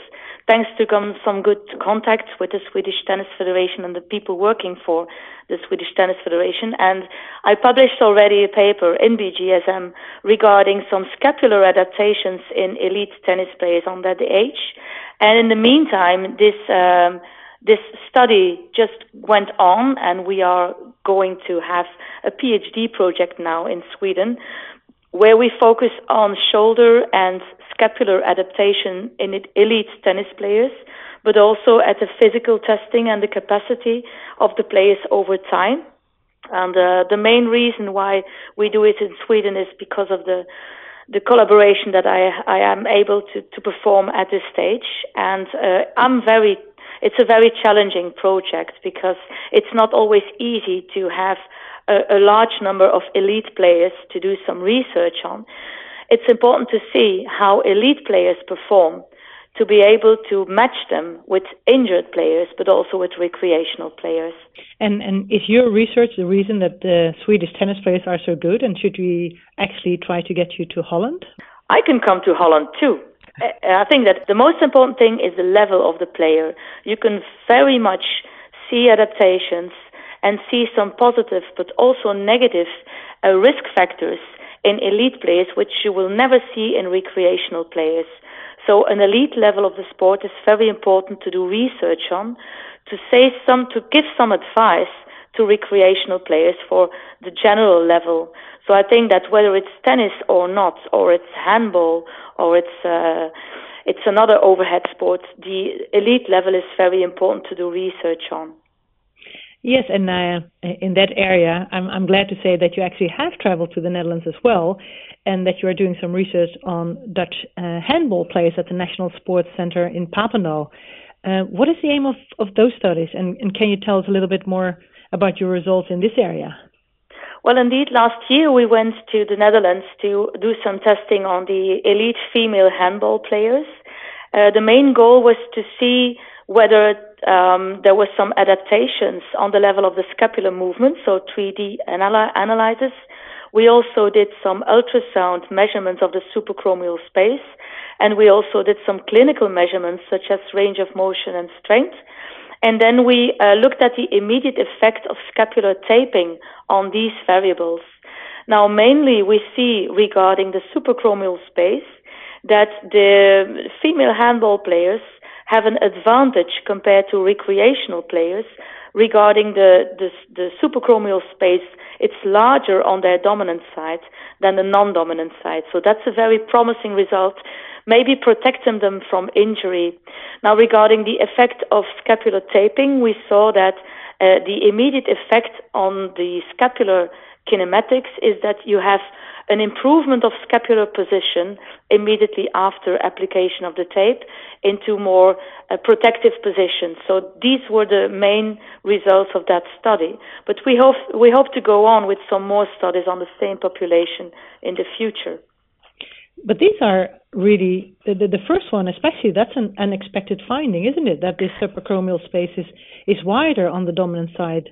thanks 0.47 0.69
to 0.77 0.85
some 1.23 1.41
good 1.41 1.59
contacts 1.81 2.31
with 2.39 2.51
the 2.51 2.59
Swedish 2.71 3.03
Tennis 3.07 3.27
Federation 3.37 3.85
and 3.85 3.95
the 3.95 4.01
people 4.01 4.37
working 4.37 4.75
for 4.85 5.07
the 5.49 5.57
Swedish 5.67 5.87
Tennis 5.95 6.17
Federation. 6.23 6.73
And 6.79 7.03
I 7.43 7.55
published 7.55 8.01
already 8.01 8.43
a 8.43 8.47
paper 8.47 8.95
in 8.95 9.17
BJSM 9.17 9.93
regarding 10.23 10.83
some 10.89 11.05
scapular 11.15 11.63
adaptations 11.63 12.41
in 12.55 12.77
elite 12.77 13.13
tennis 13.25 13.49
players 13.59 13.83
on 13.87 14.01
that 14.03 14.21
age. 14.21 14.75
And 15.19 15.39
in 15.39 15.49
the 15.49 15.55
meantime, 15.55 16.37
this 16.37 16.55
um, 16.69 17.21
this 17.65 17.79
study 18.09 18.59
just 18.75 19.05
went 19.13 19.49
on, 19.57 19.95
and 19.99 20.25
we 20.25 20.41
are 20.41 20.75
going 21.05 21.37
to 21.47 21.61
have 21.61 21.85
a 22.25 22.31
PhD 22.31 22.91
project 22.91 23.39
now 23.39 23.65
in 23.65 23.83
Sweden, 23.97 24.37
where 25.11 25.37
we 25.37 25.49
focus 25.61 25.91
on 26.09 26.35
shoulder 26.51 27.03
and 27.13 27.41
scapular 27.83 28.23
adaptation 28.23 29.11
in 29.19 29.33
elite 29.55 29.87
tennis 30.03 30.27
players, 30.37 30.71
but 31.23 31.37
also 31.37 31.79
at 31.79 31.97
the 31.99 32.07
physical 32.21 32.59
testing 32.59 33.09
and 33.09 33.21
the 33.21 33.27
capacity 33.27 34.03
of 34.39 34.51
the 34.57 34.63
players 34.63 34.97
over 35.11 35.37
time. 35.37 35.83
And 36.51 36.75
uh, 36.75 37.05
the 37.09 37.17
main 37.17 37.45
reason 37.45 37.93
why 37.93 38.23
we 38.57 38.69
do 38.69 38.83
it 38.83 38.97
in 38.99 39.15
Sweden 39.25 39.55
is 39.57 39.67
because 39.79 40.07
of 40.09 40.25
the 40.25 40.43
the 41.09 41.19
collaboration 41.19 41.91
that 41.91 42.05
I 42.05 42.31
I 42.47 42.59
am 42.59 42.87
able 42.87 43.21
to 43.33 43.41
to 43.41 43.61
perform 43.61 44.09
at 44.09 44.27
this 44.31 44.43
stage, 44.51 44.87
and 45.15 45.47
uh, 45.53 45.83
I'm 45.97 46.23
very. 46.23 46.57
It's 47.01 47.19
a 47.19 47.25
very 47.25 47.51
challenging 47.61 48.13
project 48.15 48.79
because 48.81 49.17
it's 49.51 49.73
not 49.73 49.93
always 49.93 50.23
easy 50.39 50.87
to 50.93 51.09
have 51.09 51.37
a, 51.89 52.15
a 52.17 52.19
large 52.19 52.55
number 52.61 52.87
of 52.87 53.01
elite 53.13 53.55
players 53.57 53.91
to 54.11 54.19
do 54.21 54.35
some 54.47 54.59
research 54.61 55.19
on. 55.25 55.45
It's 56.09 56.29
important 56.29 56.69
to 56.69 56.79
see 56.91 57.25
how 57.29 57.61
elite 57.61 58.05
players 58.05 58.37
perform 58.47 59.03
to 59.57 59.65
be 59.65 59.81
able 59.81 60.17
to 60.29 60.45
match 60.45 60.75
them 60.89 61.19
with 61.27 61.43
injured 61.67 62.11
players, 62.11 62.47
but 62.57 62.67
also 62.67 62.97
with 62.97 63.11
recreational 63.19 63.91
players. 63.91 64.33
And 64.79 65.01
and 65.03 65.31
is 65.31 65.47
your 65.47 65.69
research 65.69 66.11
the 66.17 66.25
reason 66.25 66.59
that 66.59 66.81
the 66.81 67.13
Swedish 67.23 67.51
tennis 67.59 67.77
players 67.83 68.01
are 68.07 68.19
so 68.25 68.35
good? 68.35 68.63
And 68.63 68.77
should 68.77 68.97
we 68.97 69.39
actually 69.59 69.97
try 69.97 70.21
to 70.21 70.33
get 70.33 70.57
you 70.57 70.65
to 70.73 70.81
Holland? 70.81 71.25
I 71.69 71.81
can 71.85 71.99
come 71.99 72.21
to 72.25 72.33
Holland 72.33 72.67
too. 72.79 72.99
I 73.63 73.85
think 73.89 74.05
that 74.05 74.27
the 74.27 74.35
most 74.35 74.61
important 74.61 74.97
thing 74.99 75.19
is 75.19 75.35
the 75.35 75.43
level 75.43 75.89
of 75.89 75.97
the 75.99 76.05
player. 76.05 76.53
You 76.83 76.97
can 76.97 77.21
very 77.47 77.79
much 77.79 78.05
see 78.69 78.89
adaptations 78.89 79.71
and 80.21 80.39
see 80.49 80.65
some 80.75 80.93
positive 80.95 81.43
but 81.57 81.71
also 81.77 82.13
negative 82.13 82.67
uh, 83.23 83.29
risk 83.29 83.63
factors 83.75 84.19
in 84.63 84.79
elite 84.79 85.21
players, 85.21 85.47
which 85.55 85.83
you 85.83 85.91
will 85.91 86.09
never 86.09 86.39
see 86.53 86.75
in 86.79 86.87
recreational 86.87 87.65
players. 87.65 88.05
So 88.65 88.85
an 88.85 89.01
elite 89.01 89.37
level 89.37 89.65
of 89.65 89.75
the 89.75 89.83
sport 89.89 90.23
is 90.23 90.31
very 90.45 90.69
important 90.69 91.21
to 91.21 91.31
do 91.31 91.45
research 91.47 92.11
on, 92.11 92.37
to 92.89 92.97
say 93.11 93.33
some, 93.45 93.67
to 93.73 93.81
give 93.91 94.05
some 94.17 94.31
advice 94.31 94.93
to 95.35 95.45
recreational 95.45 96.19
players 96.19 96.55
for 96.69 96.89
the 97.21 97.31
general 97.31 97.85
level. 97.85 98.31
So 98.67 98.73
I 98.73 98.83
think 98.83 99.11
that 99.11 99.31
whether 99.31 99.55
it's 99.55 99.67
tennis 99.83 100.13
or 100.29 100.47
not, 100.47 100.79
or 100.93 101.11
it's 101.11 101.33
handball, 101.35 102.05
or 102.37 102.57
it's 102.57 102.85
uh, 102.85 103.29
it's 103.85 104.05
another 104.05 104.41
overhead 104.41 104.83
sport, 104.91 105.21
the 105.37 105.71
elite 105.91 106.29
level 106.29 106.55
is 106.55 106.63
very 106.77 107.03
important 107.03 107.45
to 107.49 107.55
do 107.55 107.69
research 107.69 108.31
on. 108.31 108.53
Yes, 109.65 109.85
and 109.87 110.09
uh, 110.09 110.41
in 110.61 110.93
that 110.95 111.13
area, 111.15 111.69
I'm, 111.71 111.87
I'm 111.87 112.05
glad 112.05 112.27
to 112.27 112.35
say 112.43 112.57
that 112.57 112.75
you 112.75 112.83
actually 112.83 113.07
have 113.17 113.31
traveled 113.39 113.71
to 113.75 113.81
the 113.81 113.89
Netherlands 113.89 114.25
as 114.27 114.33
well, 114.43 114.77
and 115.25 115.47
that 115.47 115.55
you 115.63 115.69
are 115.69 115.73
doing 115.73 115.95
some 116.01 116.11
research 116.11 116.49
on 116.65 117.13
Dutch 117.13 117.33
uh, 117.57 117.79
handball 117.79 118.25
players 118.25 118.53
at 118.57 118.67
the 118.67 118.73
National 118.73 119.09
Sports 119.15 119.47
Center 119.55 119.87
in 119.87 120.05
Papendal. 120.07 120.67
Uh, 121.23 121.43
what 121.43 121.69
is 121.69 121.77
the 121.81 121.89
aim 121.89 122.05
of, 122.05 122.15
of 122.39 122.53
those 122.55 122.73
studies, 122.77 123.07
and, 123.13 123.37
and 123.37 123.57
can 123.57 123.69
you 123.69 123.77
tell 123.77 123.99
us 123.99 124.05
a 124.09 124.11
little 124.11 124.27
bit 124.27 124.45
more 124.45 124.79
about 125.13 125.39
your 125.39 125.49
results 125.49 125.87
in 125.89 126.01
this 126.01 126.17
area? 126.17 126.57
Well, 127.45 127.57
indeed, 127.57 127.87
last 127.91 128.19
year 128.29 128.51
we 128.51 128.65
went 128.65 128.95
to 129.13 129.23
the 129.29 129.37
Netherlands 129.37 129.85
to 130.01 130.29
do 130.41 130.55
some 130.61 130.79
testing 130.79 131.25
on 131.25 131.45
the 131.45 131.79
elite 131.85 132.17
female 132.33 132.69
handball 132.69 133.19
players. 133.19 133.65
Uh, 134.33 134.51
the 134.51 134.61
main 134.61 134.93
goal 134.93 135.23
was 135.23 135.37
to 135.53 135.61
see 135.79 136.17
whether 136.47 136.95
um, 137.27 137.79
there 137.83 137.95
were 137.95 138.07
some 138.17 138.33
adaptations 138.37 139.23
on 139.37 139.51
the 139.51 139.59
level 139.59 139.85
of 139.85 139.95
the 139.95 140.03
scapular 140.11 140.51
movement, 140.51 140.97
so 141.05 141.21
3D 141.35 141.77
anal-. 141.87 142.91
We 143.53 143.67
also 143.67 144.09
did 144.09 144.29
some 144.41 144.63
ultrasound 144.67 145.49
measurements 145.51 146.01
of 146.01 146.11
the 146.11 146.21
subacromial 146.35 146.97
space, 147.07 147.45
and 147.99 148.17
we 148.17 148.27
also 148.27 148.63
did 148.63 148.77
some 148.85 148.99
clinical 149.07 149.47
measurements 149.47 150.03
such 150.09 150.31
as 150.31 150.39
range 150.53 150.79
of 150.79 150.93
motion 150.95 151.35
and 151.35 151.49
strength. 151.63 151.95
And 152.63 152.81
then 152.81 153.05
we 153.05 153.33
uh, 153.39 153.53
looked 153.53 153.83
at 153.83 153.91
the 153.95 154.07
immediate 154.15 154.57
effect 154.57 155.05
of 155.09 155.17
scapular 155.31 155.75
taping 155.87 156.39
on 156.69 156.91
these 156.91 157.11
variables. 157.27 157.81
Now, 158.47 158.67
mainly 158.67 159.21
we 159.21 159.39
see 159.55 159.87
regarding 159.93 160.51
the 160.51 160.61
subacromial 160.73 161.37
space 161.47 161.87
that 162.45 162.69
the 162.91 163.69
female 163.81 164.13
handball 164.13 164.57
players 164.57 165.01
have 165.53 165.65
an 165.65 165.77
advantage 165.89 166.53
compared 166.65 167.05
to 167.11 167.23
recreational 167.23 168.01
players 168.01 168.45
regarding 168.93 169.53
the, 169.53 169.71
the, 169.99 170.09
the 170.35 170.49
subacromial 170.61 171.21
space. 171.33 171.67
It's 171.99 172.19
larger 172.25 172.81
on 172.83 173.01
their 173.01 173.17
dominant 173.17 173.61
side 173.75 174.03
than 174.41 174.55
the 174.55 174.63
non-dominant 174.63 175.31
side. 175.41 175.63
So 175.71 175.81
that's 175.83 176.05
a 176.05 176.11
very 176.11 176.39
promising 176.39 176.93
result. 176.93 177.35
Maybe 177.85 178.15
protecting 178.15 178.79
them 178.79 179.01
from 179.09 179.29
injury. 179.35 179.97
Now, 180.43 180.55
regarding 180.55 181.03
the 181.03 181.17
effect 181.27 181.63
of 181.71 181.83
scapular 182.01 182.41
taping, 182.51 183.01
we 183.01 183.15
saw 183.27 183.51
that 183.53 183.75
uh, 184.21 184.39
the 184.45 184.57
immediate 184.67 185.07
effect 185.17 185.53
on 185.73 186.13
the 186.15 186.39
scapular 186.53 187.09
kinematics 187.47 188.11
is 188.21 188.35
that 188.41 188.57
you 188.65 188.79
have 188.79 189.01
an 189.49 189.59
improvement 189.59 190.23
of 190.23 190.31
scapular 190.47 190.85
position 190.85 191.57
immediately 191.89 192.47
after 192.55 192.97
application 193.03 193.65
of 193.65 193.75
the 193.75 193.83
tape 193.83 194.21
into 194.63 194.97
more 194.97 195.35
uh, 195.69 195.77
protective 195.83 196.31
positions. 196.41 196.95
So 197.07 197.31
these 197.41 197.59
were 197.69 197.85
the 197.85 198.07
main 198.07 198.57
results 198.83 199.31
of 199.35 199.45
that 199.47 199.63
study. 199.79 200.17
But 200.47 200.57
we 200.65 200.79
hope, 200.79 200.95
we 201.13 201.29
hope 201.29 201.53
to 201.53 201.61
go 201.61 201.85
on 201.85 202.07
with 202.07 202.19
some 202.29 202.47
more 202.47 202.67
studies 202.77 203.03
on 203.07 203.19
the 203.19 203.27
same 203.39 203.57
population 203.57 204.31
in 204.61 204.75
the 204.75 204.85
future. 204.97 205.39
But 206.45 206.59
these 206.59 206.79
are 206.81 207.09
really 207.33 207.95
the, 208.05 208.13
the, 208.13 208.27
the 208.27 208.43
first 208.47 208.71
one, 208.71 208.87
especially 208.87 209.31
that's 209.31 209.55
an 209.55 209.75
unexpected 209.77 210.41
finding, 210.47 210.85
isn't 210.85 211.07
it? 211.07 211.21
That 211.21 211.37
this 211.37 211.51
subacromial 211.61 212.23
space 212.25 212.51
is, 212.57 212.65
is 213.07 213.23
wider 213.23 213.67
on 213.67 213.85
the 213.85 213.91
dominant 213.91 214.31
side. 214.37 214.69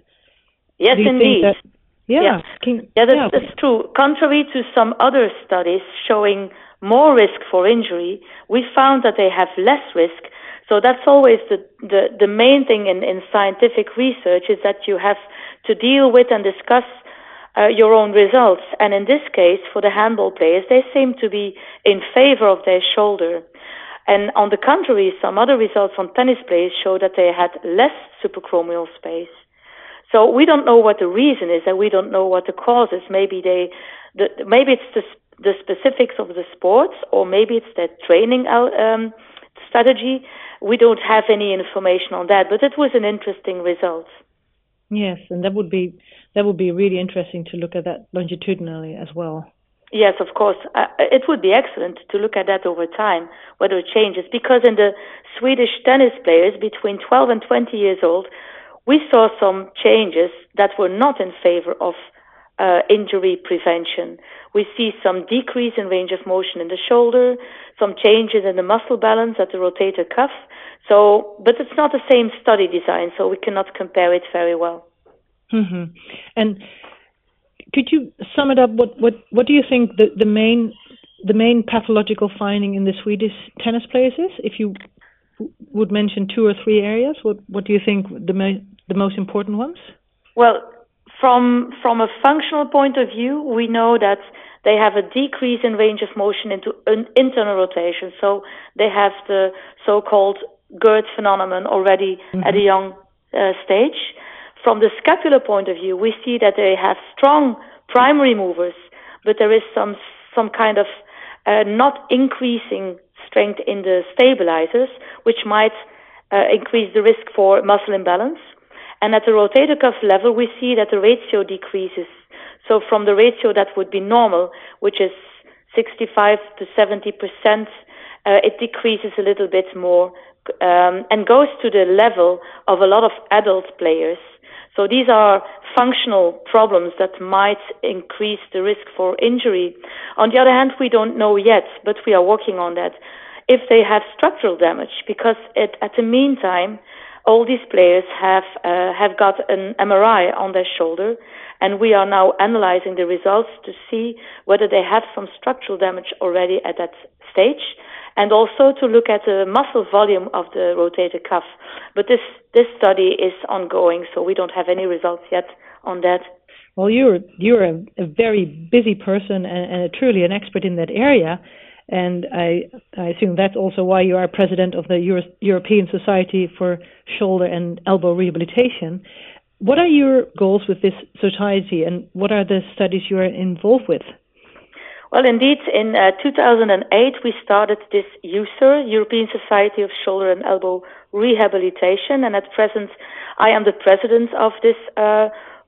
Yes, 0.80 0.98
indeed. 0.98 1.44
Yeah, 2.12 2.22
yeah, 2.22 2.42
Can, 2.62 2.76
yeah, 2.98 3.06
that's, 3.06 3.16
yeah. 3.16 3.30
that's 3.32 3.56
true. 3.58 3.88
Contrary 3.96 4.44
to 4.54 4.64
some 4.76 4.94
other 5.00 5.30
studies 5.46 5.82
showing 6.08 6.50
more 6.82 7.16
risk 7.16 7.40
for 7.50 7.68
injury, 7.68 8.22
we 8.50 8.66
found 8.76 9.04
that 9.04 9.16
they 9.16 9.30
have 9.30 9.48
less 9.58 9.84
risk. 9.96 10.24
So 10.68 10.80
that's 10.82 11.06
always 11.06 11.40
the, 11.50 11.58
the, 11.82 12.10
the 12.20 12.28
main 12.28 12.66
thing 12.66 12.88
in, 12.88 13.04
in 13.04 13.22
scientific 13.32 13.96
research 13.96 14.46
is 14.50 14.58
that 14.64 14.88
you 14.88 14.98
have 14.98 15.18
to 15.68 15.76
deal 15.76 16.12
with 16.12 16.28
and 16.32 16.44
discuss 16.44 16.84
uh, 17.58 17.68
your 17.68 17.94
own 17.94 18.12
results. 18.12 18.64
And 18.80 18.94
in 18.94 19.06
this 19.06 19.22
case, 19.34 19.60
for 19.72 19.82
the 19.82 19.90
handball 19.90 20.32
players, 20.32 20.66
they 20.70 20.84
seem 20.94 21.14
to 21.22 21.30
be 21.30 21.56
in 21.86 22.02
favor 22.14 22.48
of 22.48 22.60
their 22.66 22.82
shoulder. 22.96 23.42
And 24.08 24.32
on 24.36 24.50
the 24.50 24.58
contrary, 24.58 25.14
some 25.22 25.38
other 25.38 25.58
results 25.58 25.94
on 25.98 26.14
tennis 26.14 26.40
players 26.48 26.72
show 26.84 26.98
that 27.00 27.14
they 27.16 27.32
had 27.32 27.52
less 27.64 27.96
subacromial 28.24 28.88
space. 28.98 29.30
So 30.12 30.30
we 30.30 30.46
don't 30.46 30.66
know 30.66 30.78
what 30.78 31.00
the 31.00 31.08
reason 31.08 31.50
is, 31.50 31.62
and 31.66 31.78
we 31.78 31.90
don't 31.90 32.12
know 32.12 32.28
what 32.28 32.46
the 32.46 32.54
cause 32.54 32.90
is. 32.92 33.02
Maybe 33.10 33.42
they, 33.42 33.70
the, 34.16 34.30
maybe 34.46 34.74
it's 34.74 34.94
the 34.94 35.04
the 35.42 35.54
specifics 35.60 36.16
of 36.20 36.30
the 36.30 36.44
sports, 36.56 36.94
or 37.12 37.26
maybe 37.26 37.56
it's 37.56 37.76
their 37.76 37.90
training 38.06 38.46
um, 38.48 39.12
strategy. 39.68 40.24
We 40.62 40.78
don't 40.78 41.00
have 41.00 41.24
any 41.30 41.54
information 41.54 42.14
on 42.14 42.28
that, 42.28 42.48
but 42.50 42.62
it 42.62 42.78
was 42.78 42.92
an 42.94 43.06
interesting 43.06 43.64
result. 43.64 44.06
Yes, 44.92 45.18
and 45.30 45.44
that 45.44 45.54
would 45.54 45.70
be 45.70 45.98
that 46.36 46.46
would 46.46 46.58
be 46.58 46.72
really 46.72 47.00
interesting 47.00 47.46
to 47.46 47.58
look 47.58 47.76
at 47.76 47.86
that 47.86 48.08
longitudinally 48.14 48.96
as 48.96 49.08
well. 49.16 49.52
Yes, 49.92 50.14
of 50.20 50.34
course. 50.36 50.58
Uh, 50.76 50.88
it 51.00 51.24
would 51.28 51.42
be 51.42 51.52
excellent 51.52 52.00
to 52.12 52.18
look 52.18 52.38
at 52.38 52.48
that 52.48 52.66
over 52.66 52.86
time, 52.86 53.28
whether 53.58 53.78
it 53.78 53.88
changes. 53.94 54.24
Because 54.32 54.62
in 54.64 54.76
the 54.76 54.92
Swedish 55.38 55.84
tennis 55.84 56.14
players 56.24 56.54
between 56.62 56.98
12 57.06 57.30
and 57.30 57.42
20 57.42 57.76
years 57.76 58.00
old, 58.02 58.28
we 58.86 59.00
saw 59.10 59.30
some 59.40 59.70
changes 59.82 60.32
that 60.56 60.72
were 60.78 60.90
not 60.90 61.22
in 61.22 61.32
favor 61.44 61.74
of 61.80 61.94
uh, 62.60 62.80
injury 62.90 63.40
prevention. 63.44 64.18
We 64.54 64.66
see 64.78 64.92
some 65.04 65.26
decrease 65.26 65.74
in 65.78 65.88
range 65.88 66.12
of 66.12 66.26
motion 66.28 66.62
in 66.62 66.68
the 66.68 66.78
shoulder, 66.90 67.36
some 67.80 67.96
changes 68.02 68.44
in 68.48 68.56
the 68.56 68.64
muscle 68.64 68.98
balance 68.98 69.38
at 69.40 69.52
the 69.52 69.58
rotator 69.58 70.08
cuff. 70.14 70.32
So, 70.88 71.36
but 71.44 71.56
it's 71.60 71.76
not 71.78 71.92
the 71.92 72.02
same 72.12 72.30
study 72.42 72.68
design, 72.68 73.12
so 73.18 73.28
we 73.28 73.38
cannot 73.38 73.74
compare 73.74 74.14
it 74.14 74.24
very 74.34 74.56
well. 74.56 74.88
Mm-hmm. 75.54 75.94
And 76.36 76.64
could 77.74 77.90
you 77.92 78.12
sum 78.36 78.52
it 78.52 78.60
up? 78.60 78.70
What 78.72 79.00
what 79.00 79.14
what 79.32 79.48
do 79.48 79.54
you 79.54 79.64
think 79.68 79.98
the, 79.98 80.08
the 80.16 80.26
main 80.26 80.74
the 81.24 81.34
main 81.34 81.64
pathological 81.64 82.32
finding 82.38 82.76
in 82.76 82.86
the 82.86 82.94
Swedish 83.04 83.34
tennis 83.60 83.84
players 83.92 84.14
is? 84.18 84.32
If 84.40 84.54
you 84.60 84.74
would 85.72 85.92
mention 85.92 86.28
two 86.34 86.46
or 86.46 86.54
three 86.64 86.82
areas, 86.82 87.16
what 87.24 87.38
what 87.48 87.66
do 87.66 87.74
you 87.74 87.80
think 87.84 88.08
the 88.10 88.34
mo- 88.34 88.62
the 88.92 88.98
most 88.98 89.18
important 89.18 89.58
ones? 89.58 89.78
Well, 90.36 90.58
from 91.20 91.72
from 91.82 92.02
a 92.02 92.08
functional 92.24 92.66
point 92.66 92.98
of 92.98 93.08
view, 93.10 93.42
we 93.42 93.68
know 93.68 93.98
that 93.98 94.22
they 94.64 94.76
have 94.76 94.96
a 94.96 95.02
decrease 95.02 95.62
in 95.64 95.74
range 95.74 96.02
of 96.02 96.12
motion 96.16 96.52
into 96.52 96.70
an 96.86 97.08
internal 97.16 97.56
rotation. 97.56 98.12
So 98.22 98.44
they 98.78 98.90
have 98.90 99.14
the 99.28 99.50
so-called 99.86 100.38
GIRD 100.80 101.06
phenomenon 101.16 101.66
already 101.66 102.14
mm-hmm. 102.18 102.44
at 102.48 102.56
a 102.56 102.60
young 102.60 102.94
uh, 103.34 103.54
stage. 103.66 104.00
From 104.64 104.80
the 104.80 104.90
scapular 105.00 105.40
point 105.40 105.68
of 105.68 105.78
view, 105.78 105.98
we 105.98 106.14
see 106.24 106.38
that 106.40 106.54
they 106.56 106.76
have 106.80 106.98
strong 107.18 107.56
primary 107.88 108.36
movers, 108.36 108.76
but 109.26 109.38
there 109.40 109.52
is 109.52 109.64
some 109.74 109.96
some 110.36 110.50
kind 110.50 110.78
of 110.78 110.86
uh, 111.46 111.64
not 111.66 112.06
increasing 112.10 112.98
strength 113.28 113.60
in 113.66 113.82
the 113.82 114.02
stabilizers, 114.14 114.90
which 115.24 115.42
might 115.46 115.76
uh, 116.32 116.44
increase 116.54 116.94
the 116.94 117.02
risk 117.02 117.26
for 117.36 117.62
muscle 117.64 117.94
imbalance. 117.94 118.40
And 119.02 119.16
at 119.16 119.24
the 119.26 119.32
rotator 119.32 119.80
cuff 119.80 119.96
level, 120.04 120.34
we 120.34 120.48
see 120.60 120.76
that 120.76 120.90
the 120.92 121.00
ratio 121.00 121.44
decreases. 121.44 122.08
So 122.68 122.82
from 122.88 123.06
the 123.06 123.16
ratio 123.16 123.54
that 123.54 123.76
would 123.76 123.90
be 123.90 124.00
normal, 124.00 124.52
which 124.80 125.02
is 125.02 125.12
65 125.76 126.38
to 126.60 126.66
70 126.76 127.12
percent, 127.12 127.68
uh, 128.26 128.40
it 128.44 128.60
decreases 128.60 129.12
a 129.18 129.22
little 129.22 129.48
bit 129.48 129.66
more 129.76 130.14
um, 130.62 131.06
and 131.10 131.26
goes 131.26 131.48
to 131.62 131.70
the 131.70 131.86
level 131.86 132.40
of 132.68 132.80
a 132.82 132.88
lot 132.88 133.04
of 133.04 133.12
adult 133.32 133.66
players. 133.78 134.18
So 134.76 134.88
these 134.88 135.10
are 135.10 135.44
functional 135.78 136.34
problems 136.50 136.94
that 136.98 137.20
might 137.20 137.60
increase 137.84 138.40
the 138.54 138.64
risk 138.64 138.88
for 138.96 139.18
injury. 139.22 139.76
On 140.18 140.30
the 140.30 140.40
other 140.40 140.50
hand, 140.52 140.72
we 140.80 140.88
don't 140.88 141.18
know 141.18 141.36
yet, 141.36 141.66
but 141.84 141.98
we 142.06 142.14
are 142.14 142.24
working 142.24 142.58
on 142.58 142.76
that. 142.76 142.94
If 143.48 143.62
they 143.70 143.82
have 143.84 144.02
structural 144.16 144.58
damage, 144.58 145.04
because 145.08 145.36
it, 145.56 145.76
at 145.82 145.92
the 145.98 146.04
meantime, 146.04 146.80
all 147.26 147.46
these 147.46 147.64
players 147.70 148.04
have 148.20 148.44
uh, 148.64 148.94
have 148.98 149.18
got 149.18 149.36
an 149.50 149.76
MRI 149.80 150.36
on 150.36 150.54
their 150.54 150.66
shoulder, 150.78 151.16
and 151.60 151.80
we 151.80 151.94
are 151.94 152.06
now 152.06 152.34
analyzing 152.40 152.96
the 152.96 153.06
results 153.06 153.50
to 153.66 153.72
see 153.90 154.16
whether 154.46 154.68
they 154.68 154.82
have 154.82 155.04
some 155.14 155.28
structural 155.38 155.78
damage 155.78 156.14
already 156.22 156.60
at 156.66 156.76
that 156.78 156.92
stage, 157.32 157.64
and 158.18 158.32
also 158.32 158.74
to 158.80 158.86
look 158.86 159.10
at 159.10 159.22
the 159.26 159.46
muscle 159.48 159.86
volume 159.92 160.30
of 160.34 160.46
the 160.54 160.74
rotator 160.76 161.22
cuff. 161.28 161.44
But 161.96 162.08
this 162.08 162.22
this 162.54 162.68
study 162.78 163.16
is 163.20 163.34
ongoing, 163.48 164.06
so 164.14 164.24
we 164.24 164.34
don't 164.34 164.52
have 164.52 164.68
any 164.70 164.86
results 164.86 165.24
yet 165.32 165.48
on 165.84 166.02
that. 166.02 166.22
Well, 166.76 166.90
you're 166.90 167.20
you're 167.38 167.64
a, 167.64 167.84
a 167.98 168.06
very 168.06 168.46
busy 168.46 168.96
person 168.96 169.46
and, 169.46 169.72
and 169.72 169.94
truly 169.94 170.24
an 170.24 170.32
expert 170.32 170.66
in 170.66 170.76
that 170.78 170.90
area. 170.90 171.40
And 171.92 172.26
I, 172.34 172.70
I 172.98 173.10
assume 173.10 173.36
that's 173.36 173.58
also 173.58 173.84
why 173.84 174.02
you 174.02 174.16
are 174.16 174.28
president 174.28 174.76
of 174.76 174.88
the 174.88 174.98
Euro- 175.00 175.32
European 175.42 175.88
Society 175.92 176.50
for 176.58 176.80
Shoulder 177.20 177.46
and 177.46 177.82
Elbow 177.86 178.14
Rehabilitation. 178.14 179.02
What 179.60 179.78
are 179.78 179.88
your 179.88 180.24
goals 180.38 180.64
with 180.68 180.82
this 180.82 180.94
society, 181.20 181.84
and 181.84 182.08
what 182.14 182.32
are 182.32 182.46
the 182.46 182.62
studies 182.74 183.04
you 183.10 183.18
are 183.20 183.26
involved 183.26 183.88
with? 183.88 184.02
Well, 185.12 185.28
indeed, 185.28 185.58
in 185.74 185.94
uh, 185.94 186.12
2008 186.24 187.16
we 187.24 187.34
started 187.44 187.78
this 187.92 188.06
EUSSER, 188.24 188.88
European 188.88 189.28
Society 189.28 189.82
of 189.82 189.90
Shoulder 190.06 190.32
and 190.32 190.42
Elbow 190.46 190.84
Rehabilitation, 191.12 192.24
and 192.24 192.34
at 192.34 192.50
present 192.54 192.90
I 193.38 193.50
am 193.50 193.66
the 193.66 193.74
president 193.74 194.34
of 194.34 194.54
this 194.64 194.78
uh, 194.96 195.28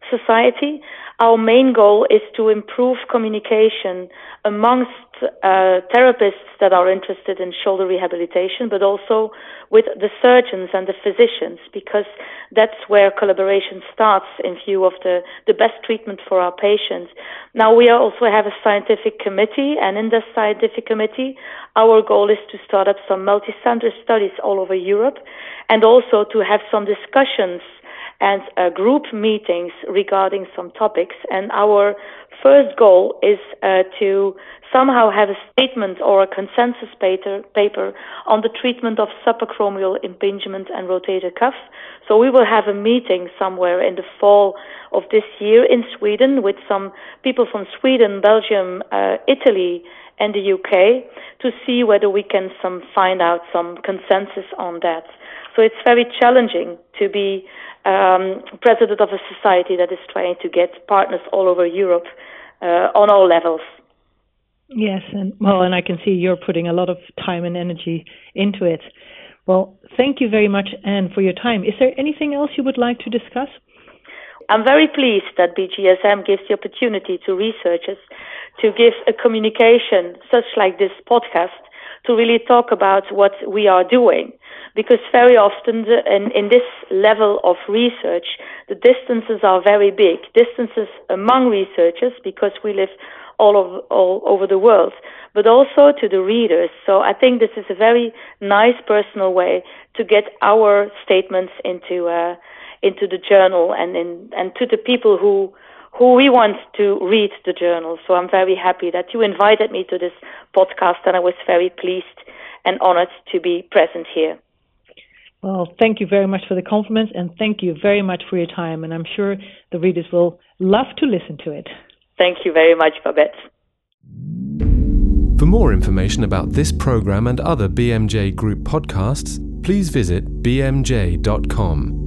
society. 0.10 0.82
Our 1.20 1.38
main 1.38 1.74
goal 1.74 2.08
is 2.10 2.22
to 2.36 2.50
improve 2.50 2.98
communication 3.10 4.10
amongst 4.44 4.90
uh, 5.22 5.80
therapists 5.94 6.50
that 6.60 6.74
are 6.74 6.90
interested 6.90 7.40
in 7.40 7.54
shoulder 7.64 7.86
rehabilitation, 7.86 8.68
but 8.68 8.82
also 8.82 9.32
with 9.70 9.86
the 9.96 10.10
surgeons 10.22 10.70
and 10.74 10.88
the 10.88 10.94
physicians, 11.04 11.60
because 11.72 12.06
that's 12.52 12.76
where 12.88 13.12
collaboration 13.12 13.82
starts 13.94 14.26
in 14.44 14.58
view 14.66 14.86
of 14.86 14.94
the, 15.04 15.22
the 15.48 15.54
best 15.54 15.76
treatment 15.86 16.20
for 16.28 16.40
our 16.40 16.52
patients. 16.52 17.12
Now, 17.54 17.74
we 17.74 17.90
also 17.90 18.26
have 18.26 18.46
a 18.46 18.56
scientific 18.64 19.20
committee, 19.20 19.76
and 19.80 19.98
in 19.98 20.10
this 20.10 20.24
scientific 20.36 20.86
committee, 20.88 21.38
our 21.76 22.02
goal 22.02 22.30
is 22.30 22.40
to 22.52 22.58
start 22.68 22.88
up 22.88 22.98
some 23.08 23.24
multi-center 23.24 23.92
studies 24.04 24.32
all 24.44 24.60
over 24.60 24.76
Europe, 24.76 25.20
and 25.70 25.84
also 25.84 26.26
to 26.34 26.40
have 26.40 26.62
some 26.72 26.86
discussions 26.86 27.62
and 28.24 28.42
uh, 28.56 28.70
group 28.70 29.04
meetings 29.14 29.74
regarding 29.90 30.48
some 30.56 30.72
topics. 30.72 31.16
And 31.30 31.52
our 31.52 31.94
first 32.42 32.78
goal 32.78 33.20
is 33.22 33.38
uh, 33.62 33.84
to 34.00 34.34
somehow 34.72 35.12
have 35.12 35.28
a 35.28 35.36
statement 35.52 36.00
or 36.02 36.24
a 36.24 36.28
consensus 36.28 36.88
paper, 37.02 37.44
paper 37.54 37.94
on 38.26 38.40
the 38.40 38.50
treatment 38.50 38.98
of 38.98 39.10
subacromial 39.28 39.98
impingement 40.06 40.70
and 40.74 40.88
rotator 40.88 41.36
cuff. 41.38 41.54
So 42.08 42.18
we 42.18 42.30
will 42.30 42.46
have 42.46 42.68
a 42.68 42.74
meeting 42.74 43.28
somewhere 43.38 43.86
in 43.86 43.96
the 43.96 44.08
fall 44.22 44.56
of 44.94 45.04
this 45.12 45.28
year 45.42 45.66
in 45.66 45.84
Sweden 45.98 46.42
with 46.42 46.56
some 46.66 46.94
people 47.24 47.46
from 47.52 47.66
Sweden, 47.78 48.22
Belgium, 48.22 48.84
uh, 48.94 49.18
Italy, 49.28 49.84
and 50.18 50.34
the 50.34 50.54
UK 50.54 51.04
to 51.42 51.52
see 51.66 51.84
whether 51.84 52.10
we 52.10 52.24
can 52.24 52.50
some 52.62 52.82
find 52.96 53.22
out 53.22 53.42
some 53.52 53.78
consensus 53.84 54.48
on 54.58 54.80
that. 54.82 55.04
So 55.56 55.62
it's 55.62 55.76
very 55.86 56.06
challenging 56.20 56.78
to 57.00 57.10
be 57.10 57.46
um, 57.86 58.42
president 58.62 59.02
of 59.02 59.10
a 59.10 59.20
society 59.34 59.76
that 59.78 59.92
is 59.92 60.00
trying 60.12 60.36
to 60.42 60.50
get 60.50 60.88
partners 60.88 61.22
all 61.32 61.48
over 61.48 61.66
Europe 61.66 62.06
uh, 62.62 62.90
on 62.96 63.10
all 63.10 63.28
levels. 63.28 63.62
Yes, 64.70 65.02
and 65.12 65.34
well, 65.40 65.62
and 65.62 65.76
I 65.76 65.82
can 65.82 66.00
see 66.04 66.12
you're 66.12 66.38
putting 66.38 66.68
a 66.68 66.74
lot 66.74 66.90
of 66.90 66.98
time 67.24 67.44
and 67.44 67.56
energy 67.56 68.06
into 68.34 68.66
it. 68.66 68.82
Well, 69.46 69.78
thank 69.98 70.22
you 70.22 70.30
very 70.30 70.48
much, 70.48 70.70
Ann, 70.86 71.12
for 71.14 71.22
your 71.22 71.34
time. 71.34 71.64
Is 71.64 71.74
there 71.80 71.92
anything 71.98 72.34
else 72.34 72.52
you 72.58 72.64
would 72.64 72.78
like 72.78 73.00
to 73.00 73.10
discuss? 73.10 73.50
I'm 74.50 74.64
very 74.64 74.88
pleased 74.88 75.36
that 75.38 75.56
BJSM 75.56 76.26
gives 76.26 76.42
the 76.48 76.56
opportunity 76.56 77.20
to 77.26 77.36
researchers 77.36 77.98
to 78.62 78.72
give 78.72 78.94
a 79.08 79.14
communication 79.14 80.16
such 80.32 80.46
like 80.58 80.80
this 80.80 80.92
podcast 81.10 81.60
to 82.06 82.16
really 82.16 82.40
talk 82.48 82.72
about 82.72 83.04
what 83.12 83.32
we 83.48 83.68
are 83.68 83.84
doing. 83.84 84.32
Because 84.76 85.00
very 85.12 85.38
often 85.38 85.84
the, 85.84 86.00
in, 86.10 86.32
in 86.32 86.50
this 86.50 86.68
level 86.92 87.40
of 87.44 87.56
research, 87.70 88.26
the 88.68 88.76
distances 88.76 89.40
are 89.44 89.62
very 89.62 89.92
big. 89.92 90.20
Distances 90.34 90.88
among 91.10 91.50
researchers 91.50 92.14
because 92.24 92.52
we 92.64 92.74
live 92.74 92.90
all 93.40 93.58
over, 93.58 93.78
all 93.90 94.22
over 94.26 94.48
the 94.48 94.58
world, 94.58 94.94
but 95.34 95.48
also 95.48 95.92
to 96.00 96.08
the 96.10 96.22
readers. 96.22 96.70
So 96.86 97.02
I 97.02 97.14
think 97.14 97.40
this 97.40 97.56
is 97.56 97.66
a 97.70 97.76
very 97.76 98.14
nice 98.42 98.76
personal 98.88 99.34
way 99.34 99.64
to 99.96 100.04
get 100.04 100.26
our 100.42 100.90
statements 101.04 101.54
into 101.64 102.08
uh, 102.08 102.36
into 102.82 103.08
the 103.08 103.18
journal 103.18 103.74
and 103.74 103.96
in, 103.96 104.30
and 104.36 104.54
to 104.56 104.66
the 104.66 104.78
people 104.78 105.18
who 105.18 105.54
who 105.98 106.16
we 106.16 106.30
want 106.30 106.58
to 106.78 107.00
read 107.02 107.32
the 107.46 107.54
journal. 107.54 107.98
So 108.08 108.16
I'm 108.16 108.30
very 108.30 108.56
happy 108.56 108.90
that 108.92 109.14
you 109.14 109.22
invited 109.22 109.72
me 109.72 109.86
to 109.90 109.98
this 109.98 110.14
podcast, 110.56 111.06
and 111.06 111.16
I 111.16 111.20
was 111.20 111.34
very 111.46 111.70
pleased 111.70 112.06
and 112.66 112.80
honored 112.82 113.10
to 113.32 113.40
be 113.40 113.68
present 113.72 114.08
here. 114.14 114.40
Well, 115.42 115.68
thank 115.78 116.00
you 116.00 116.08
very 116.08 116.26
much 116.26 116.42
for 116.48 116.56
the 116.56 116.62
compliments, 116.62 117.12
and 117.14 117.30
thank 117.38 117.62
you 117.62 117.76
very 117.80 118.02
much 118.02 118.24
for 118.30 118.38
your 118.38 118.48
time. 118.48 118.84
And 118.84 118.94
I'm 118.94 119.06
sure 119.16 119.36
the 119.72 119.80
readers 119.80 120.06
will 120.12 120.40
love 120.60 120.88
to 120.98 121.06
listen 121.06 121.38
to 121.44 121.52
it. 121.52 121.68
Thank 122.18 122.40
you 122.46 122.54
very 122.54 122.76
much, 122.76 122.94
Babette. 123.04 123.36
For 125.38 125.46
more 125.46 125.74
information 125.74 126.24
about 126.24 126.54
this 126.54 126.72
program 126.72 127.28
and 127.28 127.42
other 127.42 127.68
BMJ 127.68 128.36
Group 128.36 128.60
podcasts, 128.60 129.38
please 129.64 129.90
visit 129.90 130.42
bmj.com. 130.42 132.03